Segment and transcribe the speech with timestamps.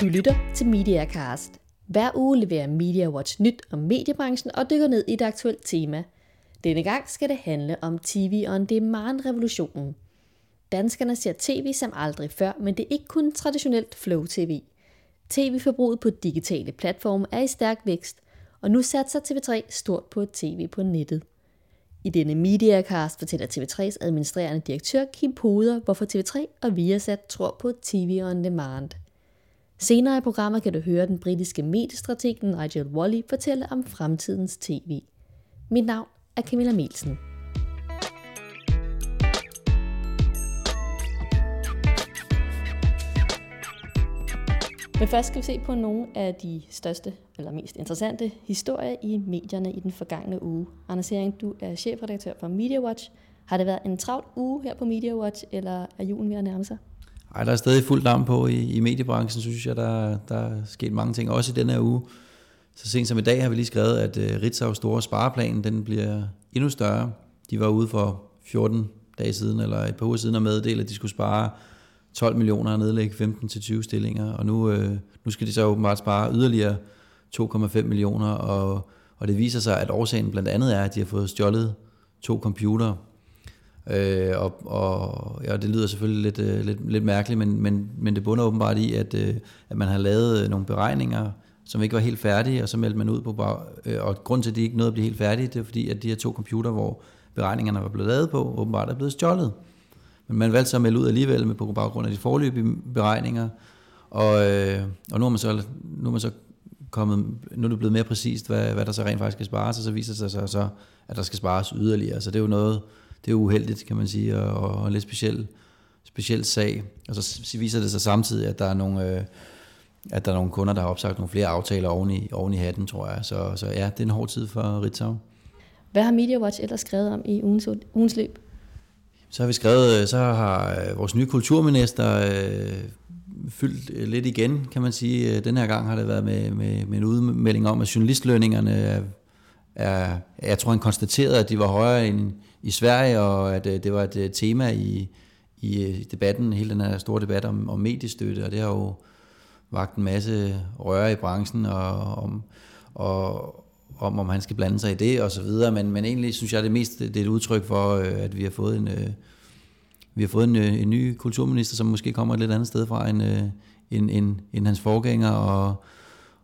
[0.00, 1.60] Du lytter til MediaCast.
[1.86, 6.04] Hver uge leverer Media Watch nyt om mediebranchen og dykker ned i et aktuelt tema.
[6.64, 9.96] Denne gang skal det handle om TV on demand-revolutionen.
[10.72, 14.60] Danskerne ser tv som aldrig før, men det er ikke kun traditionelt flow-tv.
[15.28, 18.16] TV-forbruget på digitale platforme er i stærk vækst,
[18.60, 21.22] og nu satser TV3 stort på tv på nettet.
[22.04, 27.72] I denne Mediacast fortæller TV3's administrerende direktør Kim Poder, hvorfor TV3 og Viasat tror på
[27.82, 28.90] TV on demand.
[29.82, 35.02] Senere i programmet kan du høre den britiske mediestrateg Nigel Wally fortælle om fremtidens tv.
[35.70, 37.18] Mit navn er Camilla Melsen.
[44.98, 49.18] Men først skal vi se på nogle af de største eller mest interessante historier i
[49.18, 50.66] medierne i den forgangne uge.
[50.88, 53.10] Anders Hering, du er chefredaktør for MediaWatch.
[53.44, 56.64] Har det været en travl uge her på MediaWatch, eller er julen ved at nærme
[56.64, 56.76] sig?
[57.34, 59.76] Ej, der er stadig fuld damp på i, i mediebranchen, synes jeg.
[59.76, 62.02] Der, der er sket mange ting, også i denne her uge.
[62.76, 65.84] Så sent som i dag har vi lige skrevet, at øh, Ritzau's store spareplan, den
[65.84, 67.12] bliver endnu større.
[67.50, 70.88] De var ude for 14 dage siden, eller et par uger siden, og meddele, at
[70.88, 71.50] de skulle spare
[72.14, 74.90] 12 millioner og nedlægge 15-20 stillinger, og nu, øh,
[75.24, 76.76] nu skal de så åbenbart spare yderligere
[77.40, 81.06] 2,5 millioner, og, og det viser sig, at årsagen blandt andet er, at de har
[81.06, 81.74] fået stjålet
[82.22, 82.96] to computere,
[83.90, 88.14] øh, og, og ja, det lyder selvfølgelig lidt, øh, lidt, lidt mærkeligt, men, men, men
[88.14, 89.34] det bunder åbenbart i, at, øh,
[89.70, 91.30] at man har lavet øh, nogle beregninger,
[91.64, 94.42] som ikke var helt færdige, og så meldte man ud på, bag, øh, og grund
[94.42, 96.16] til, at de ikke nåede at blive helt færdige, det er fordi, at de her
[96.16, 97.02] to computere, hvor
[97.34, 99.52] beregningerne var blevet lavet på, åbenbart er blevet stjålet.
[100.28, 103.48] Men man valgte så at melde ud alligevel med på baggrund af de forløbige beregninger.
[104.10, 105.62] Og, øh, og nu er man så,
[105.96, 106.30] nu er man så
[106.90, 109.78] kommet, nu er det blevet mere præcist, hvad, hvad der så rent faktisk skal spares,
[109.78, 110.68] og så viser det sig så,
[111.08, 112.20] at der skal spares yderligere.
[112.20, 112.80] Så det er jo noget,
[113.24, 115.46] det er uheldigt, kan man sige, og, og en lidt speciel,
[116.04, 116.82] speciel sag.
[117.08, 119.22] Og så viser det sig samtidig, at der er nogle, øh,
[120.10, 122.56] at der er nogle kunder, der har opsagt nogle flere aftaler oven i, oven i
[122.56, 123.18] hatten, tror jeg.
[123.22, 125.16] Så, så ja, det er en hård tid for Ritzau.
[125.92, 128.38] Hvad har Media Watch ellers skrevet om i ugens, ugens løb?
[129.30, 132.84] Så har vi skrevet, så har øh, vores nye kulturminister øh,
[133.48, 135.40] fyldt øh, lidt igen, kan man sige.
[135.40, 139.02] Den her gang har det været med, med, med en udmelding om, at journalistlønningerne er,
[139.74, 142.32] er, jeg tror han konstaterede, at de var højere end
[142.62, 145.08] i Sverige, og at øh, det var et øh, tema i,
[145.58, 148.94] i øh, debatten, hele den her store debat om, om mediestøtte, og det har jo
[149.70, 152.42] vagt en masse røre i branchen, og, om,
[152.94, 153.54] og,
[153.98, 156.52] om, om han skal blande sig i det og så videre, men, men egentlig synes
[156.52, 159.08] jeg, det mest det er et udtryk for, øh, at vi har fået en, øh,
[160.14, 162.86] vi har fået en, øh, en ny kulturminister, som måske kommer et lidt andet sted
[162.86, 163.22] fra end,
[163.90, 165.84] end, end, end hans forgænger, og,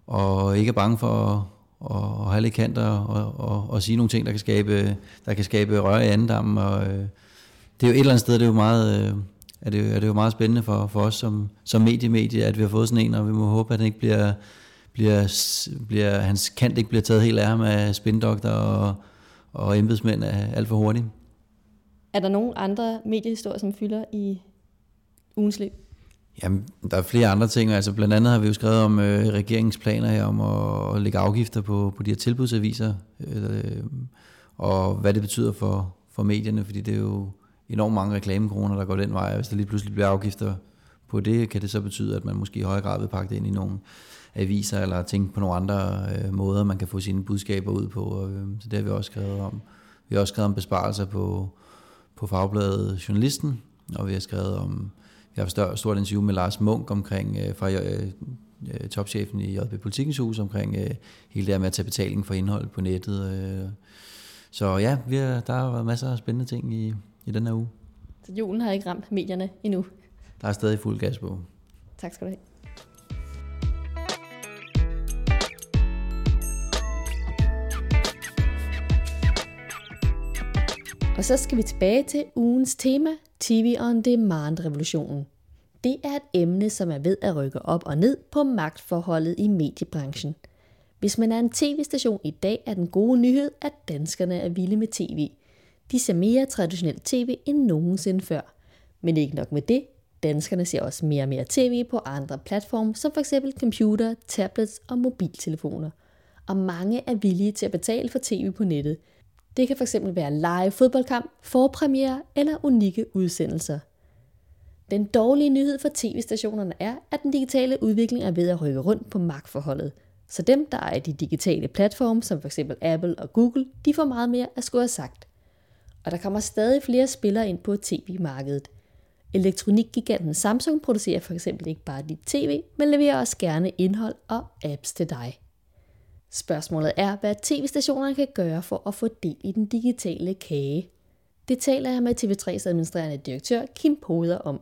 [0.06, 1.48] og ikke er bange for
[1.80, 5.34] og, og have lidt kanter og, og, og sige nogle ting, der kan skabe, der
[5.34, 6.58] kan skabe røre i andendammen.
[6.58, 7.04] Og, øh,
[7.80, 9.14] det er jo et eller andet sted, det er jo meget, øh,
[9.60, 12.62] er det, er det jo meget spændende for, for os som, som mediemedie, at vi
[12.62, 14.32] har fået sådan en, og vi må håbe, at den ikke bliver
[14.96, 15.28] bliver,
[15.88, 18.94] bliver, hans kant ikke bliver taget helt af ham af spindokter og,
[19.52, 21.04] og embedsmænd er alt for hurtigt.
[22.12, 24.40] Er der nogen andre mediehistorier, som fylder i
[25.36, 25.72] ugens løb?
[26.42, 27.70] Jamen, der er flere andre ting.
[27.70, 31.18] Altså, blandt andet har vi jo skrevet om øh, regeringsplaner her om at, at lægge
[31.18, 33.82] afgifter på, på de her tilbudsaviser, øh,
[34.58, 37.30] og hvad det betyder for, for medierne, fordi det er jo
[37.68, 40.54] enormt mange reklamekroner, der går den vej, og hvis der lige pludselig bliver afgifter
[41.08, 43.36] på det, kan det så betyde, at man måske i højere grad vil pakke det
[43.36, 43.78] ind i nogle
[44.34, 48.00] aviser, eller tænke på nogle andre øh, måder, man kan få sine budskaber ud på.
[48.00, 49.60] Og, øh, så det har vi også skrevet om.
[50.08, 51.48] Vi har også skrevet om besparelser på,
[52.16, 53.62] på fagbladet Journalisten,
[53.94, 54.90] og vi har skrevet om,
[55.36, 58.06] vi har et stort interview med Lars Munk omkring, øh, fra øh,
[58.82, 60.90] øh topchefen i JB Politikens Hus, omkring øh,
[61.28, 63.32] hele det her med at tage betaling for indhold på nettet.
[63.32, 63.68] Øh.
[64.50, 66.94] Så ja, vi har, der har været masser af spændende ting i,
[67.26, 67.68] i den her uge.
[68.26, 69.86] Så julen har ikke ramt medierne endnu?
[70.40, 71.38] Der er stadig fuld gas på.
[71.98, 72.38] Tak skal du have.
[81.16, 83.10] Og så skal vi tilbage til ugens tema,
[83.40, 85.26] TV on Demand revolutionen.
[85.86, 89.48] Det er et emne, som er ved at rykke op og ned på magtforholdet i
[89.48, 90.34] mediebranchen.
[90.98, 94.76] Hvis man er en tv-station i dag, er den gode nyhed, at danskerne er vilde
[94.76, 95.30] med tv.
[95.92, 98.40] De ser mere traditionelt tv end nogensinde før.
[99.00, 99.84] Men ikke nok med det,
[100.22, 103.34] danskerne ser også mere og mere tv på andre platforme, som f.eks.
[103.60, 105.90] computer, tablets og mobiltelefoner.
[106.46, 108.96] Og mange er villige til at betale for tv på nettet–
[109.56, 113.78] det kan fx være live fodboldkamp, forpremiere eller unikke udsendelser.
[114.90, 119.10] Den dårlige nyhed for tv-stationerne er, at den digitale udvikling er ved at rykke rundt
[119.10, 119.92] på magtforholdet.
[120.28, 122.58] Så dem, der er de digitale platforme, som f.eks.
[122.82, 125.28] Apple og Google, de får meget mere at skulle have sagt.
[126.04, 128.68] Og der kommer stadig flere spillere ind på tv-markedet.
[129.34, 134.46] Elektronikgiganten Samsung producerer for eksempel ikke bare dit tv, men leverer også gerne indhold og
[134.64, 135.40] apps til dig.
[136.30, 140.90] Spørgsmålet er, hvad tv-stationerne kan gøre for at få del i den digitale kage.
[141.48, 144.60] Det taler jeg med TV3's administrerende direktør Kim Poder om.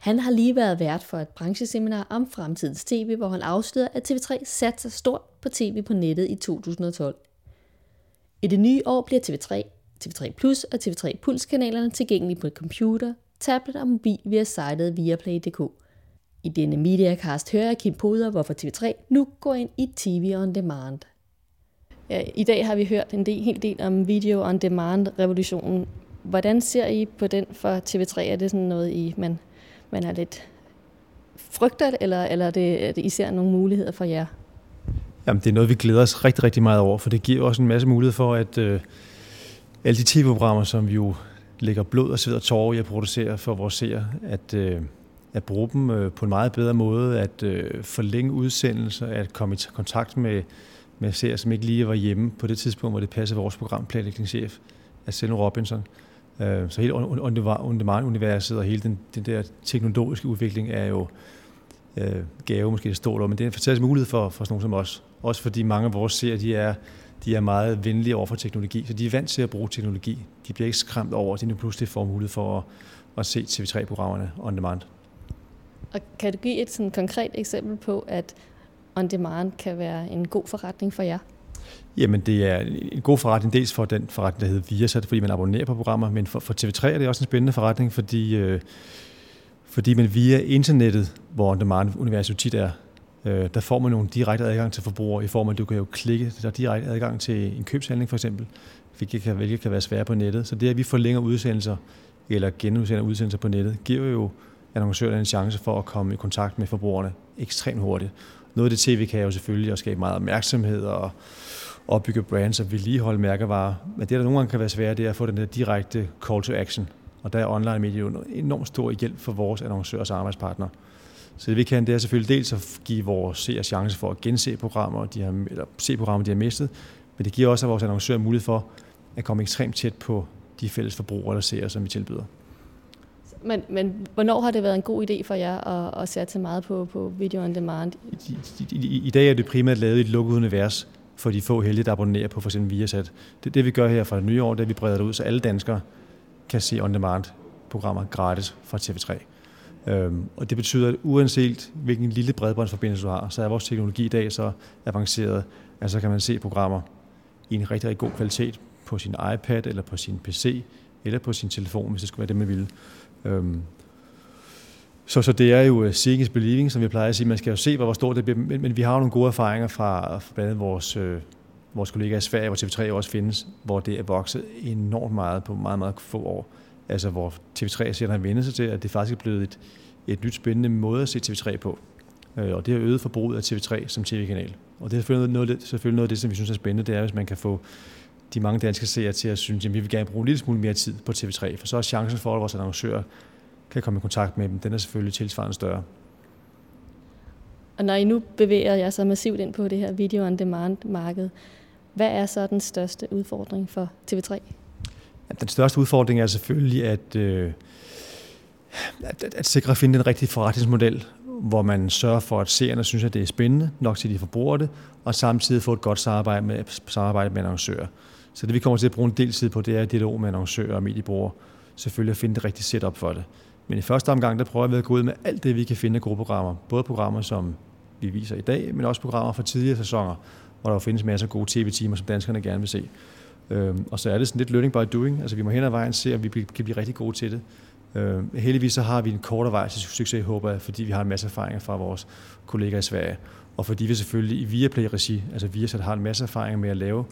[0.00, 4.10] Han har lige været vært for et brancheseminar om fremtidens tv, hvor han afslører, at
[4.10, 7.16] TV3 satser stort på tv på nettet i 2012.
[8.42, 9.62] I det nye år bliver TV3,
[10.04, 15.60] TV3 Plus og TV3 Puls-kanalerne tilgængelige på computer, tablet og mobil via sitet viaplay.dk.
[16.42, 20.54] I denne Mediacast hører jeg Kim Poder, hvorfor TV3 nu går ind i TV on
[20.54, 20.98] demand.
[22.10, 25.88] Ja, I dag har vi hørt en del, hel del om video on demand revolutionen.
[26.22, 28.20] Hvordan ser I på den for TV3?
[28.20, 29.38] Er det sådan noget, I, man,
[29.90, 30.48] man er lidt
[31.36, 34.26] frygter, eller, eller er, det, er det især nogle muligheder for jer?
[35.26, 37.62] Jamen, det er noget, vi glæder os rigtig, rigtig meget over, for det giver også
[37.62, 38.80] en masse mulighed for, at øh,
[39.84, 41.14] alle de tv-programmer, som vi jo
[41.60, 44.80] lægger blod og sved og tårer i at producere for vores seere, at, øh,
[45.32, 49.54] at bruge dem øh, på en meget bedre måde, at øh, forlænge udsendelser, at komme
[49.54, 50.42] i kontakt med,
[50.98, 54.58] med seere, som ikke lige var hjemme på det tidspunkt, hvor det passer vores programplanlægningschef,
[55.06, 55.78] at sende Robinson.
[55.78, 56.09] Øh,
[56.40, 61.06] Øh, så hele on-demand-universet og hele den, den der teknologiske udvikling er jo
[61.96, 64.62] øh, gave, måske det stort men det er en fantastisk mulighed for, for sådan nogen
[64.62, 65.02] som os.
[65.22, 66.74] Også fordi mange af vores seere, de er,
[67.24, 70.18] de er meget venlige over for teknologi, så de er vant til at bruge teknologi.
[70.48, 72.64] De bliver ikke skræmt over, at de nu pludselig får mulighed for at,
[73.16, 74.80] at se TV3-programmerne on demand.
[75.92, 78.34] Og kan du give et sådan konkret eksempel på, at
[78.96, 81.18] on demand kan være en god forretning for jer?
[81.96, 82.58] Jamen, det er
[82.92, 86.10] en god forretning, dels for den forretning, der hedder Viasat, fordi man abonnerer på programmer,
[86.10, 88.60] men for, for TV3 er det også en spændende forretning, fordi, øh,
[89.64, 92.70] fordi man via internettet, hvor on-demand-universet tit er,
[93.24, 95.76] øh, der får man nogle direkte adgang til forbrugere i form af, at du kan
[95.76, 98.46] jo klikke, der er direkte adgang til en købshandling for eksempel,
[98.98, 100.46] hvilket kan, hvilket kan være svært på nettet.
[100.46, 101.76] Så det, at vi forlænger udsendelser,
[102.28, 104.30] eller genudsender udsendelser på nettet, giver jo
[104.74, 108.10] annoncørerne en chance for at komme i kontakt med forbrugerne ekstremt hurtigt.
[108.54, 111.10] Noget af det tv kan jo selvfølgelig også skabe meget opmærksomhed og
[111.88, 113.74] opbygge brands og vedligeholde mærkevarer.
[113.96, 116.08] Men det, der nogle gange kan være svært, det er at få den der direkte
[116.26, 116.88] call to action.
[117.22, 120.68] Og der er online media en enormt stor hjælp for vores annoncørers arbejdspartnere.
[121.36, 124.20] Så det vi kan, det er selvfølgelig dels at give vores seere chance for at
[124.20, 126.68] gense programmer, de har, eller se programmer, de har mistet,
[127.18, 128.66] men det giver også vores annoncører mulighed for
[129.16, 130.26] at komme ekstremt tæt på
[130.60, 132.24] de fælles forbrugere eller seere, som vi tilbyder.
[133.42, 136.64] Men, men hvornår har det været en god idé for jer at, at sætte meget
[136.64, 137.92] på, på video on demand?
[138.28, 138.36] I,
[138.70, 141.60] i, i, I dag er det primært lavet i et lukket univers for de få
[141.60, 143.12] heldige, der abonnerer på for eksempel Viasat.
[143.44, 145.04] Det, det vi gør her fra det nye år, det er, at vi breder det
[145.04, 145.80] ud, så alle danskere
[146.48, 149.22] kan se on-demand-programmer gratis fra TV3.
[149.86, 154.04] Øhm, og det betyder, at uanset hvilken lille bredbåndsforbindelse du har, så er vores teknologi
[154.04, 154.52] i dag så
[154.86, 155.44] avanceret,
[155.80, 156.80] at så kan man se programmer
[157.50, 160.64] i en rigtig, rigtig god kvalitet på sin iPad eller på sin PC
[161.04, 162.68] eller på sin telefon, hvis det skulle være det, man ville.
[163.24, 163.62] Øhm,
[165.06, 167.28] så, så det er jo øh, seeing is believing, som vi plejer at sige.
[167.28, 169.26] Man skal jo se, hvor stort det bliver, men, men vi har jo nogle gode
[169.26, 171.20] erfaringer fra, fra blandt andet vores, øh,
[171.74, 175.54] vores kollegaer i Sverige, hvor TV3 også findes, hvor det er vokset enormt meget på
[175.54, 176.52] meget, meget få år.
[176.88, 179.58] Altså hvor TV3 ser en vendelse til, at det faktisk er blevet et,
[180.06, 181.78] et nyt spændende måde at se TV3 på.
[182.36, 184.56] Øh, og det har øget forbruget af TV3 som tv-kanal.
[184.80, 186.92] Og det er selvfølgelig noget, noget, selvfølgelig noget af det, som vi synes er spændende,
[186.92, 187.60] det er, hvis man kan få
[188.34, 190.60] de mange danske seere til at synes, at vi vil gerne bruge en lille smule
[190.60, 193.02] mere tid på TV3, for så er chancen for, at vores annoncører
[193.70, 195.82] kan komme i kontakt med dem, den er selvfølgelig tilsvarende større.
[197.78, 200.76] Og når I nu bevæger jer så massivt ind på det her video on demand
[200.84, 201.30] marked,
[201.94, 204.38] hvad er så den største udfordring for TV3?
[205.40, 207.52] Den største udfordring er selvfølgelig at, øh,
[209.02, 212.84] at, at, at sikre at finde den rigtige forretningsmodel, hvor man sørger for, at seerne
[212.84, 214.68] synes, at det er spændende nok til, at de forbruger det,
[215.04, 217.86] og samtidig få et godt samarbejde med, samarbejde med annoncører.
[218.34, 220.28] Så det vi kommer til at bruge en del tid på, det er dialog med
[220.28, 221.30] annoncører og mediebrugere.
[221.76, 223.24] Selvfølgelig at finde det rigtige setup for det.
[223.68, 225.76] Men i første omgang, der prøver vi at gå ud med alt det, vi kan
[225.76, 226.54] finde af gode programmer.
[226.68, 227.54] Både programmer, som
[228.00, 230.14] vi viser i dag, men også programmer fra tidligere sæsoner,
[230.62, 232.88] hvor der findes masser af gode tv-timer, som danskerne gerne vil se.
[233.50, 235.20] Øhm, og så er det sådan lidt learning by doing.
[235.20, 237.40] Altså vi må hen ad vejen se, at vi kan blive rigtig gode til det.
[237.94, 241.00] Øh, heldigvis så har vi en kortere vej til succes, håber jeg, fordi vi har
[241.00, 242.06] en masse erfaringer fra vores
[242.46, 243.16] kollegaer i Sverige.
[243.56, 247.04] Og fordi vi selvfølgelig i Viaplay-regi, altså Viasat har en masse erfaringer med at lave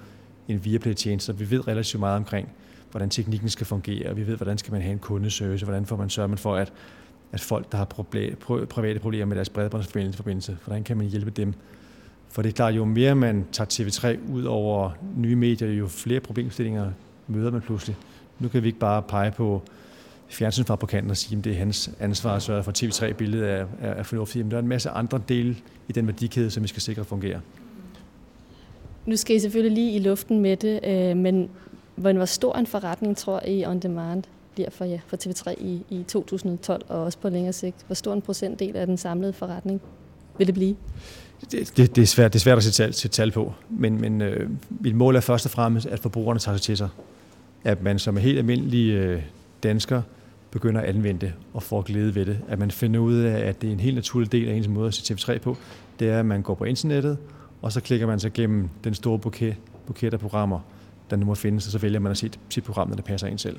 [0.49, 2.49] en Viaplay-tjeneste, vi ved relativt meget omkring,
[2.91, 5.97] hvordan teknikken skal fungere, og vi ved, hvordan skal man have en kundeservice, hvordan får
[5.97, 6.73] man sørge for, at,
[7.33, 8.37] at folk, der har problem,
[8.71, 11.55] private problemer med deres bredbåndsforbindelse, hvordan kan man hjælpe dem?
[12.31, 16.21] For det er klart, jo mere man tager TV3 ud over nye medier, jo flere
[16.21, 16.91] problemstillinger
[17.27, 17.97] møder man pludselig.
[18.39, 19.63] Nu kan vi ikke bare pege på
[20.29, 24.03] fjernsynsfabrikanten og sige, at det er hans ansvar at sørge for, TV3-billedet er, er, er
[24.03, 24.45] fornuftigt.
[24.45, 25.57] Men der er en masse andre dele
[25.89, 27.41] i den værdikæde, som vi skal sikre fungerer.
[29.09, 31.51] Nu skal I selvfølgelig lige i luften med det, øh, men
[31.95, 34.23] hvor stor en forretning tror I On Demand
[34.55, 37.77] bliver for, ja, for TV3 i, i 2012 og også på længere sigt?
[37.87, 39.81] Hvor stor en procentdel af den samlede forretning
[40.39, 40.77] vil det blive?
[41.51, 44.01] Det, det, det, er, svært, det er svært at sætte tal, sætte tal på, men,
[44.01, 44.51] men øh,
[44.81, 46.89] mit mål er først og fremmest, at forbrugerne tager sig til sig.
[47.65, 49.23] At man som en helt almindelig øh,
[49.63, 50.03] dansker
[50.51, 52.39] begynder at anvende det og får glæde ved det.
[52.49, 54.89] At man finder ud af, at det er en helt naturlig del af ens måde
[54.89, 55.57] at se TV3 på.
[55.99, 57.19] Det er, at man går på internettet,
[57.63, 60.61] og så klikker man sig gennem den store buket, buket af programmer,
[61.11, 63.27] der nu må findes, og så vælger man at se sit program, når det passer
[63.27, 63.59] ind selv.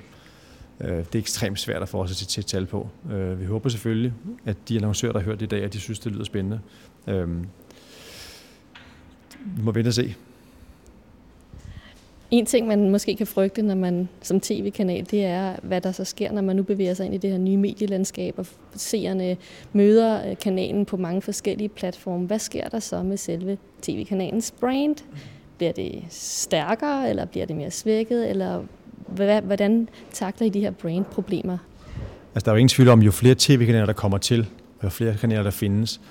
[0.81, 2.89] Øh, det er ekstremt svært at få os at sætte tal på.
[3.11, 4.13] Øh, vi håber selvfølgelig,
[4.45, 6.59] at de annoncører, der har hørt det i dag, at de synes, det lyder spændende.
[7.07, 7.45] Øhm,
[9.45, 10.15] vi må vente og se.
[12.31, 16.03] En ting, man måske kan frygte, når man som tv-kanal, det er, hvad der så
[16.03, 18.45] sker, når man nu bevæger sig ind i det her nye medielandskab, og
[18.75, 19.37] seerne
[19.73, 22.25] møder øh, kanalen på mange forskellige platforme.
[22.25, 24.95] Hvad sker der så med selve tv-kanalens brand?
[25.57, 28.63] Bliver det stærkere, eller bliver det mere svækket, eller
[29.41, 31.57] hvordan takler I de her brand-problemer?
[32.35, 34.47] Altså, der er jo ingen tvivl om, jo flere tv-kanaler, der kommer til,
[34.79, 36.01] og jo flere kanaler, der findes,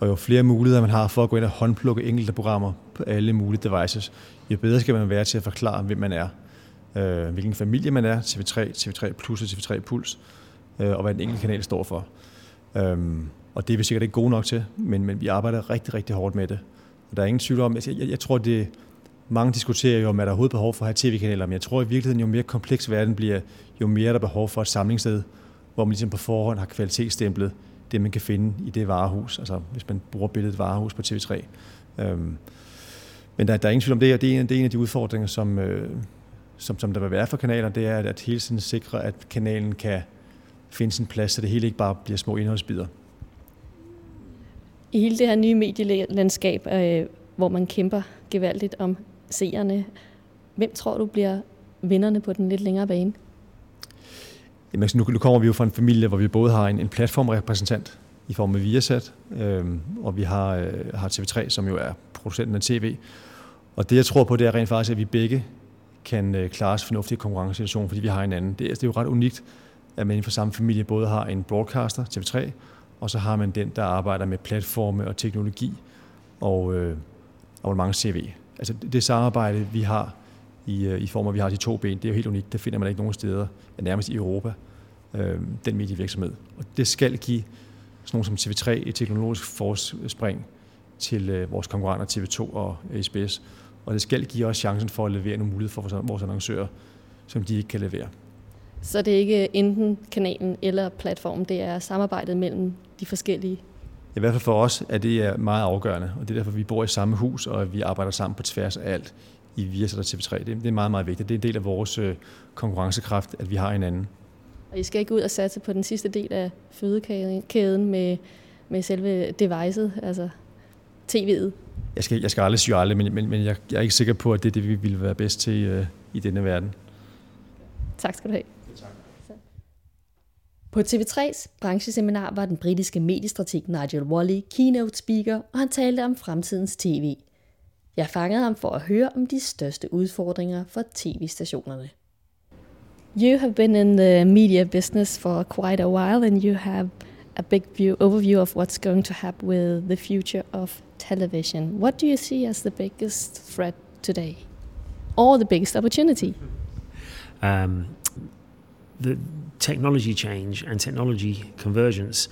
[0.00, 3.02] og jo flere muligheder man har for at gå ind og håndplukke enkelte programmer på
[3.02, 4.12] alle mulige devices,
[4.50, 6.28] jo bedre skal man være til at forklare, hvem man er,
[6.96, 10.18] øh, hvilken familie man er, TV3, TV3 Plus og TV3 Puls,
[10.78, 12.06] øh, og hvad den enkelte kanal står for.
[12.76, 15.94] Øhm, og det er vi sikkert ikke gode nok til, men, men vi arbejder rigtig,
[15.94, 16.58] rigtig hårdt med det.
[17.10, 18.68] Og der er ingen tvivl om, jeg, jeg, jeg tror, det
[19.28, 21.82] mange diskuterer jo, om er der overhovedet behov for at have tv-kanaler, men jeg tror
[21.82, 23.40] i virkeligheden, jo mere kompleks verden bliver,
[23.80, 25.22] jo mere er der behov for et samlingssted,
[25.74, 27.52] hvor man ligesom på forhånd har kvalitetsstemplet
[27.92, 31.44] det, man kan finde i det varehus, altså hvis man bruger billedet varehus på TV3.
[31.98, 32.36] Øhm,
[33.40, 34.64] men der, der er ingen tvivl om det, og det er en, det er en
[34.64, 35.90] af de udfordringer, som, øh,
[36.56, 39.14] som, som der vil være for kanaler, det er at, at hele tiden sikre, at
[39.30, 40.00] kanalen kan
[40.70, 42.86] finde sin plads, så det hele ikke bare bliver små indholdsbider.
[44.92, 47.06] I hele det her nye medielandskab, øh,
[47.36, 48.96] hvor man kæmper gevaldigt om
[49.30, 49.84] seerne,
[50.54, 51.40] hvem tror du bliver
[51.82, 53.12] vinderne på den lidt længere bane?
[54.72, 56.80] Jamen, altså, nu, nu kommer vi jo fra en familie, hvor vi både har en,
[56.80, 59.64] en platformrepræsentant i form af Viasat, øh,
[60.02, 62.96] og vi har, øh, har TV3, som jo er producenten af tv.
[63.76, 65.44] Og det, jeg tror på, det er rent faktisk, at vi begge
[66.04, 68.52] kan øh, klare os fornuftigt i konkurrencesituation, fordi vi har hinanden.
[68.52, 69.42] Det, er, altså, det er jo ret unikt,
[69.96, 72.50] at man inden for samme familie både har en broadcaster, TV3,
[73.00, 75.72] og så har man den, der arbejder med platforme og teknologi
[76.40, 76.96] og øh,
[77.64, 78.30] abonnement CV.
[78.58, 80.14] Altså det samarbejde, vi har
[80.66, 82.26] i, øh, i form af, at vi har de to ben, det er jo helt
[82.26, 82.52] unikt.
[82.52, 83.46] Det finder man ikke nogen steder,
[83.80, 84.52] nærmest i Europa,
[85.14, 86.32] øh, den medievirksomhed.
[86.58, 87.42] Og det skal give
[88.04, 90.46] sådan nogen som TV3 et teknologisk forspring
[91.00, 93.42] til øh, vores konkurrenter TV2 og SBS.
[93.86, 96.66] Og det skal give os chancen for at levere nogle muligheder for vores annoncører,
[97.26, 98.08] som de ikke kan levere.
[98.82, 103.60] Så det er ikke enten kanalen eller platformen, det er samarbejdet mellem de forskellige?
[104.16, 106.84] I hvert fald for os er det meget afgørende, og det er derfor, vi bor
[106.84, 109.14] i samme hus, og vi arbejder sammen på tværs af alt
[109.56, 110.44] i Viasat og TV3.
[110.44, 111.28] Det, er meget, meget vigtigt.
[111.28, 112.14] Det er en del af vores øh,
[112.54, 114.08] konkurrencekraft, at vi har hinanden.
[114.72, 118.16] Og I skal ikke ud og satse på den sidste del af fødekæden med,
[118.68, 120.28] med selve devicet, altså
[121.10, 121.52] tv'et?
[121.96, 124.14] Jeg skal, jeg skal aldrig sige aldrig, men, men, men jeg, jeg er ikke sikker
[124.14, 126.74] på, at det er det, vi ville være bedst til øh, i denne verden.
[127.98, 128.44] Tak skal du have.
[130.70, 136.16] På TV3's brancheseminar var den britiske mediestrateg Nigel Wally keynote speaker, og han talte om
[136.16, 137.16] fremtidens tv.
[137.96, 141.90] Jeg fangede ham for at høre om de største udfordringer for tv-stationerne.
[143.16, 146.90] You have been in the media business for quite a while and you have
[147.40, 151.80] a big view overview of what's going to happen with the future of television.
[151.80, 154.36] What do you see as the biggest threat today
[155.16, 156.34] or the biggest opportunity?
[157.40, 157.96] Um,
[159.00, 159.16] the
[159.58, 162.28] technology change and technology convergence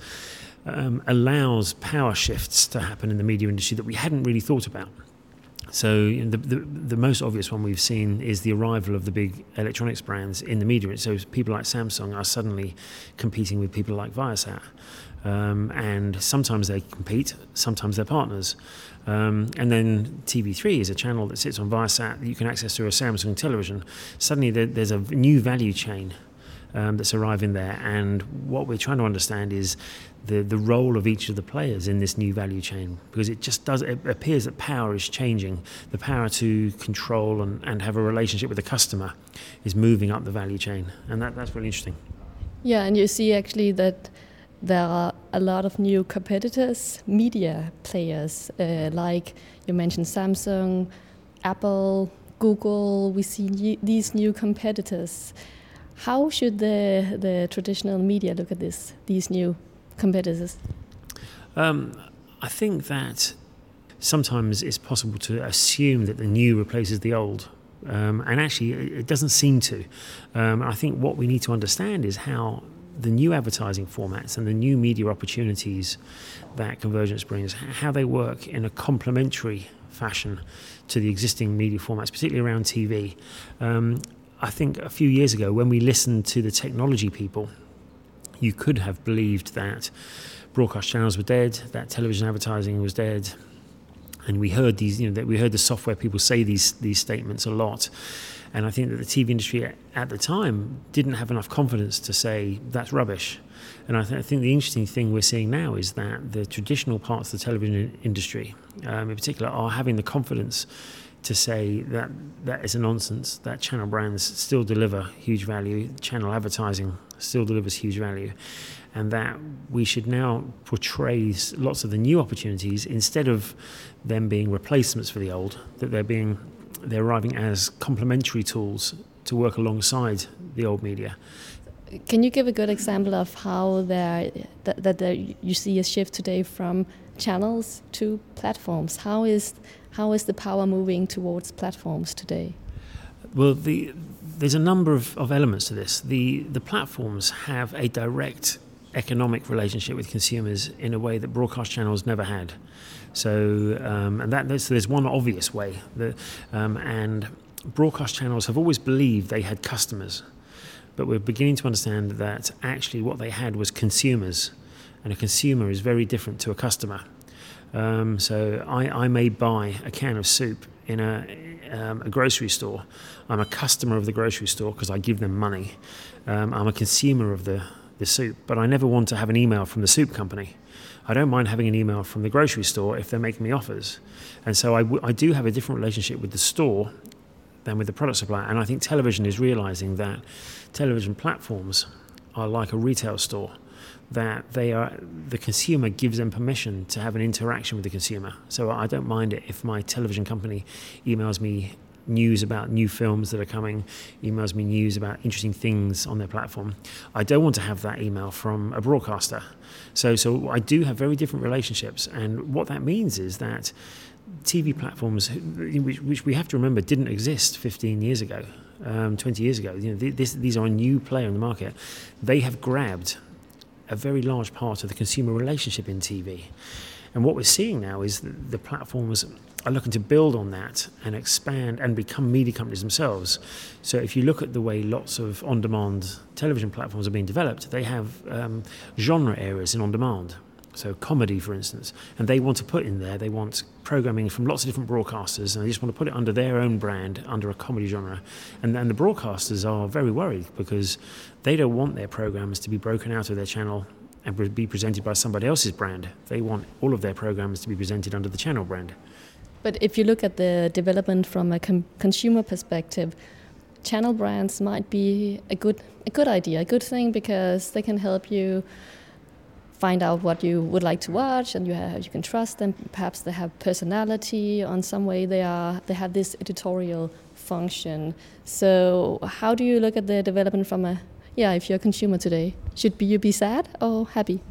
[0.67, 4.67] um, allows power shifts to happen in the media industry that we hadn't really thought
[4.67, 4.89] about.
[5.71, 9.45] So the, the, the most obvious one we've seen is the arrival of the big
[9.55, 10.97] electronics brands in the media.
[10.97, 12.75] So people like Samsung are suddenly
[13.17, 14.61] competing with people like Viasat.
[15.25, 18.55] Um, and sometimes they compete, sometimes they're partners.
[19.05, 22.77] Um, and then TV3 is a channel that sits on Viasat that you can access
[22.77, 23.83] through a Samsung television.
[24.17, 26.13] Suddenly there, there's a new value chain
[26.73, 27.79] um, that's arriving there.
[27.83, 29.77] And what we're trying to understand is
[30.25, 33.41] the, the role of each of the players in this new value chain because it
[33.41, 35.61] just does it appears that power is changing.
[35.91, 39.13] The power to control and, and have a relationship with the customer
[39.63, 41.95] is moving up the value chain and that, that's really interesting.
[42.63, 44.09] Yeah and you see actually that
[44.61, 49.33] there are a lot of new competitors media players uh, like
[49.67, 50.87] you mentioned samsung
[51.45, 53.11] apple google.
[53.11, 55.33] We see these new competitors.
[55.95, 59.55] How should the the traditional media look at this these new
[59.99, 60.57] competitors?
[61.55, 62.01] Um,
[62.41, 63.33] I think that
[63.99, 67.49] sometimes it's possible to assume that the new replaces the old.
[67.85, 69.85] Um, and actually, it doesn't seem to.
[70.35, 72.63] Um, I think what we need to understand is how
[72.99, 75.97] the new advertising formats and the new media opportunities
[76.57, 80.41] that convergence brings, how they work in a complementary fashion
[80.89, 83.15] to the existing media formats, particularly around TV.
[83.61, 84.01] Um,
[84.41, 87.49] I think a few years ago, when we listened to the technology people,
[88.39, 89.89] you could have believed that
[90.53, 93.29] broadcast channels were dead, that television advertising was dead,
[94.27, 96.99] and we heard these, you know, that we heard the software people say these these
[96.99, 97.89] statements a lot.
[98.53, 102.13] And I think that the TV industry at the time didn't have enough confidence to
[102.13, 103.39] say that's rubbish.
[103.87, 106.97] And I, th- I think the interesting thing we're seeing now is that the traditional
[106.97, 108.55] parts of the television industry,
[108.87, 110.65] um, in particular, are having the confidence
[111.23, 112.09] to say that
[112.45, 117.75] that is a nonsense, that channel brands still deliver huge value, channel advertising still delivers
[117.75, 118.31] huge value,
[118.95, 119.37] and that
[119.69, 123.53] we should now portray lots of the new opportunities instead of
[124.03, 126.37] them being replacements for the old, that they're being
[126.81, 128.95] they're arriving as complementary tools
[129.25, 131.17] to work alongside the old media.
[132.07, 134.31] Can you give a good example of how there
[134.63, 136.85] that, that there, you see a shift today from
[137.17, 138.97] channels to platforms?
[138.97, 139.53] How is
[139.91, 142.53] how is the power moving towards platforms today?
[143.33, 143.93] Well, the,
[144.39, 146.01] there's a number of, of elements to this.
[146.01, 148.57] The the platforms have a direct
[148.95, 152.53] economic relationship with consumers in a way that broadcast channels never had.
[153.13, 156.15] So, um, and that there's, there's one obvious way that,
[156.53, 157.27] um, and
[157.65, 160.23] broadcast channels have always believed they had customers,
[160.95, 164.51] but we're beginning to understand that actually what they had was consumers,
[165.03, 167.01] and a consumer is very different to a customer.
[167.73, 171.23] Um, so I, I may buy a can of soup in a,
[171.71, 172.83] um, a grocery store.
[173.29, 175.73] I'm a customer of the grocery store because I give them money.
[176.25, 177.61] Um, I'm a consumer of the,
[177.99, 180.55] the soup, but I never want to have an email from the soup company.
[181.07, 183.99] I don't mind having an email from the grocery store if they're making me offers.
[184.45, 186.91] And so I, w- I do have a different relationship with the store
[187.65, 188.47] than with the product supplier.
[188.47, 190.21] And I think television is realizing that
[190.73, 191.85] television platforms
[192.35, 193.51] are like a retail store
[194.11, 194.93] that they are
[195.27, 198.33] the consumer gives them permission to have an interaction with the consumer.
[198.49, 200.65] So I don't mind it if my television company
[201.05, 201.75] emails me
[202.07, 203.83] news about new films that are coming,
[204.23, 206.75] emails me news about interesting things on their platform.
[207.13, 209.43] I don't want to have that email from a broadcaster.
[209.93, 213.71] So so I do have very different relationships and what that means is that
[214.43, 218.45] TV platforms, which, which we have to remember didn't exist 15 years ago,
[218.85, 219.73] um, 20 years ago.
[219.73, 221.73] You know, this, these are a new player in the market.
[222.21, 223.17] They have grabbed
[223.89, 226.43] a very large part of the consumer relationship in TV.
[227.13, 229.25] And what we're seeing now is the platforms
[229.65, 233.39] are looking to build on that and expand and become media companies themselves.
[233.81, 237.71] So if you look at the way lots of on-demand television platforms are being developed,
[237.71, 238.63] they have um,
[238.97, 240.35] genre areas in on-demand.
[240.79, 243.17] So comedy, for instance, and they want to put in there.
[243.17, 246.13] They want programming from lots of different broadcasters, and they just want to put it
[246.13, 248.21] under their own brand, under a comedy genre.
[248.63, 250.97] And, and the broadcasters are very worried because
[251.43, 253.85] they don't want their programs to be broken out of their channel
[254.23, 256.07] and be presented by somebody else's brand.
[256.27, 258.93] They want all of their programs to be presented under the channel brand.
[259.63, 263.17] But if you look at the development from a consumer perspective,
[263.83, 267.97] channel brands might be a good a good idea, a good thing because they can
[267.97, 268.63] help you
[269.79, 272.73] find out what you would like to watch and you have, you can trust them.
[272.91, 274.63] Perhaps they have personality.
[274.63, 278.13] On some way they are they have this editorial function.
[278.43, 281.01] So how do you look at the development from a
[281.35, 284.41] yeah if you're a consumer today should be, you be sad or happy?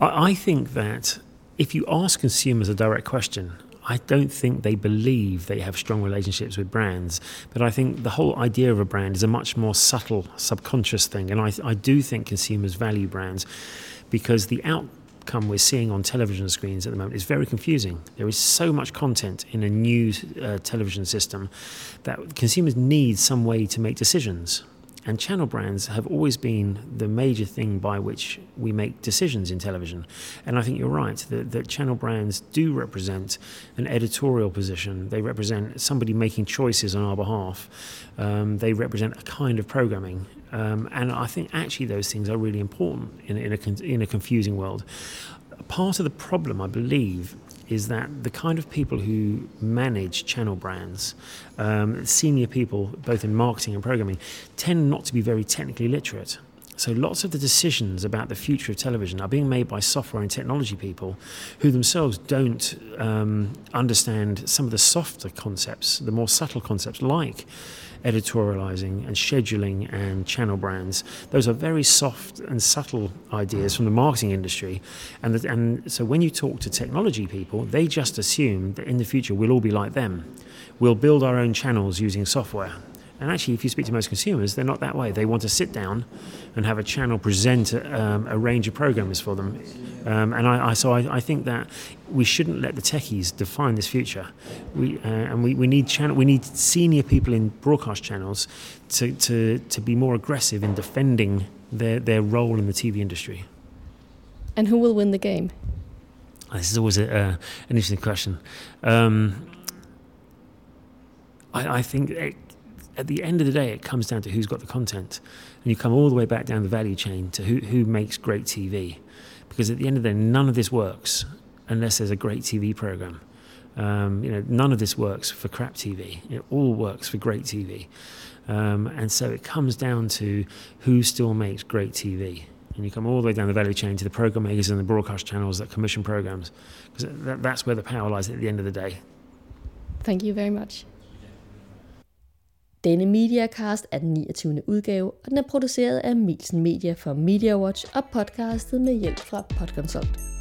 [0.00, 1.18] I, I think that
[1.56, 3.52] if you ask consumers a direct question
[3.90, 7.22] I don't think they believe they have strong relationships with brands,
[7.54, 11.06] but I think the whole idea of a brand is a much more subtle, subconscious
[11.06, 11.30] thing.
[11.30, 13.46] And I, I do think consumers value brands
[14.10, 18.00] because the outcome we're seeing on television screens at the moment is very confusing.
[18.16, 21.50] There is so much content in a new uh, television system
[22.04, 24.64] that consumers need some way to make decisions.
[25.08, 29.58] And channel brands have always been the major thing by which we make decisions in
[29.58, 30.06] television.
[30.44, 33.38] And I think you're right that, that channel brands do represent
[33.78, 35.08] an editorial position.
[35.08, 37.70] They represent somebody making choices on our behalf.
[38.18, 40.26] Um, they represent a kind of programming.
[40.52, 44.06] Um, and I think actually those things are really important in, in, a, in a
[44.06, 44.84] confusing world.
[45.68, 47.34] Part of the problem, I believe,
[47.68, 51.14] is that the kind of people who manage channel brands,
[51.58, 54.18] um, senior people, both in marketing and programming,
[54.56, 56.38] tend not to be very technically literate.
[56.76, 60.22] So lots of the decisions about the future of television are being made by software
[60.22, 61.16] and technology people
[61.58, 67.46] who themselves don't um, understand some of the softer concepts, the more subtle concepts like
[68.04, 71.04] editorializing and scheduling and channel brands.
[71.30, 74.80] Those are very soft and subtle ideas from the marketing industry.
[75.22, 79.04] And, and so when you talk to technology people, they just assume that in the
[79.04, 80.24] future we'll all be like them.
[80.80, 82.72] We'll build our own channels using software.
[83.20, 85.10] And actually, if you speak to most consumers, they're not that way.
[85.10, 86.04] They want to sit down
[86.54, 89.60] and have a channel present um, a range of programs for them.
[90.06, 91.68] Um, and I, I so I, I, think that
[92.10, 94.28] we shouldn't let the techies define this future.
[94.74, 98.46] We, uh, and we, we need channel, we need senior people in broadcast channels
[98.90, 103.44] to, to, to be more aggressive in defending their, their role in the TV industry.
[104.54, 105.50] And who will win the game?
[106.52, 107.38] This is always a, uh, an
[107.70, 108.38] interesting question.
[108.82, 109.50] Um,
[111.52, 112.36] I, I think it,
[112.98, 115.20] at the end of the day, it comes down to who's got the content.
[115.62, 118.16] And you come all the way back down the value chain to who, who makes
[118.16, 118.98] great TV.
[119.48, 121.24] Because at the end of the day, none of this works
[121.68, 123.20] unless there's a great TV program.
[123.76, 126.18] Um, you know, none of this works for crap TV.
[126.30, 127.86] It all works for great TV.
[128.48, 130.44] Um, and so it comes down to
[130.80, 132.44] who still makes great TV.
[132.74, 134.78] And you come all the way down the value chain to the program makers and
[134.78, 136.50] the broadcast channels that commission programs.
[136.92, 138.98] Because that, that's where the power lies at the end of the day.
[140.00, 140.84] Thank you very much.
[142.84, 144.68] Denne Mediacast er den 29.
[144.68, 149.42] udgave, og den er produceret af Milsen Media for MediaWatch og podcastet med hjælp fra
[149.58, 150.37] Podconsult.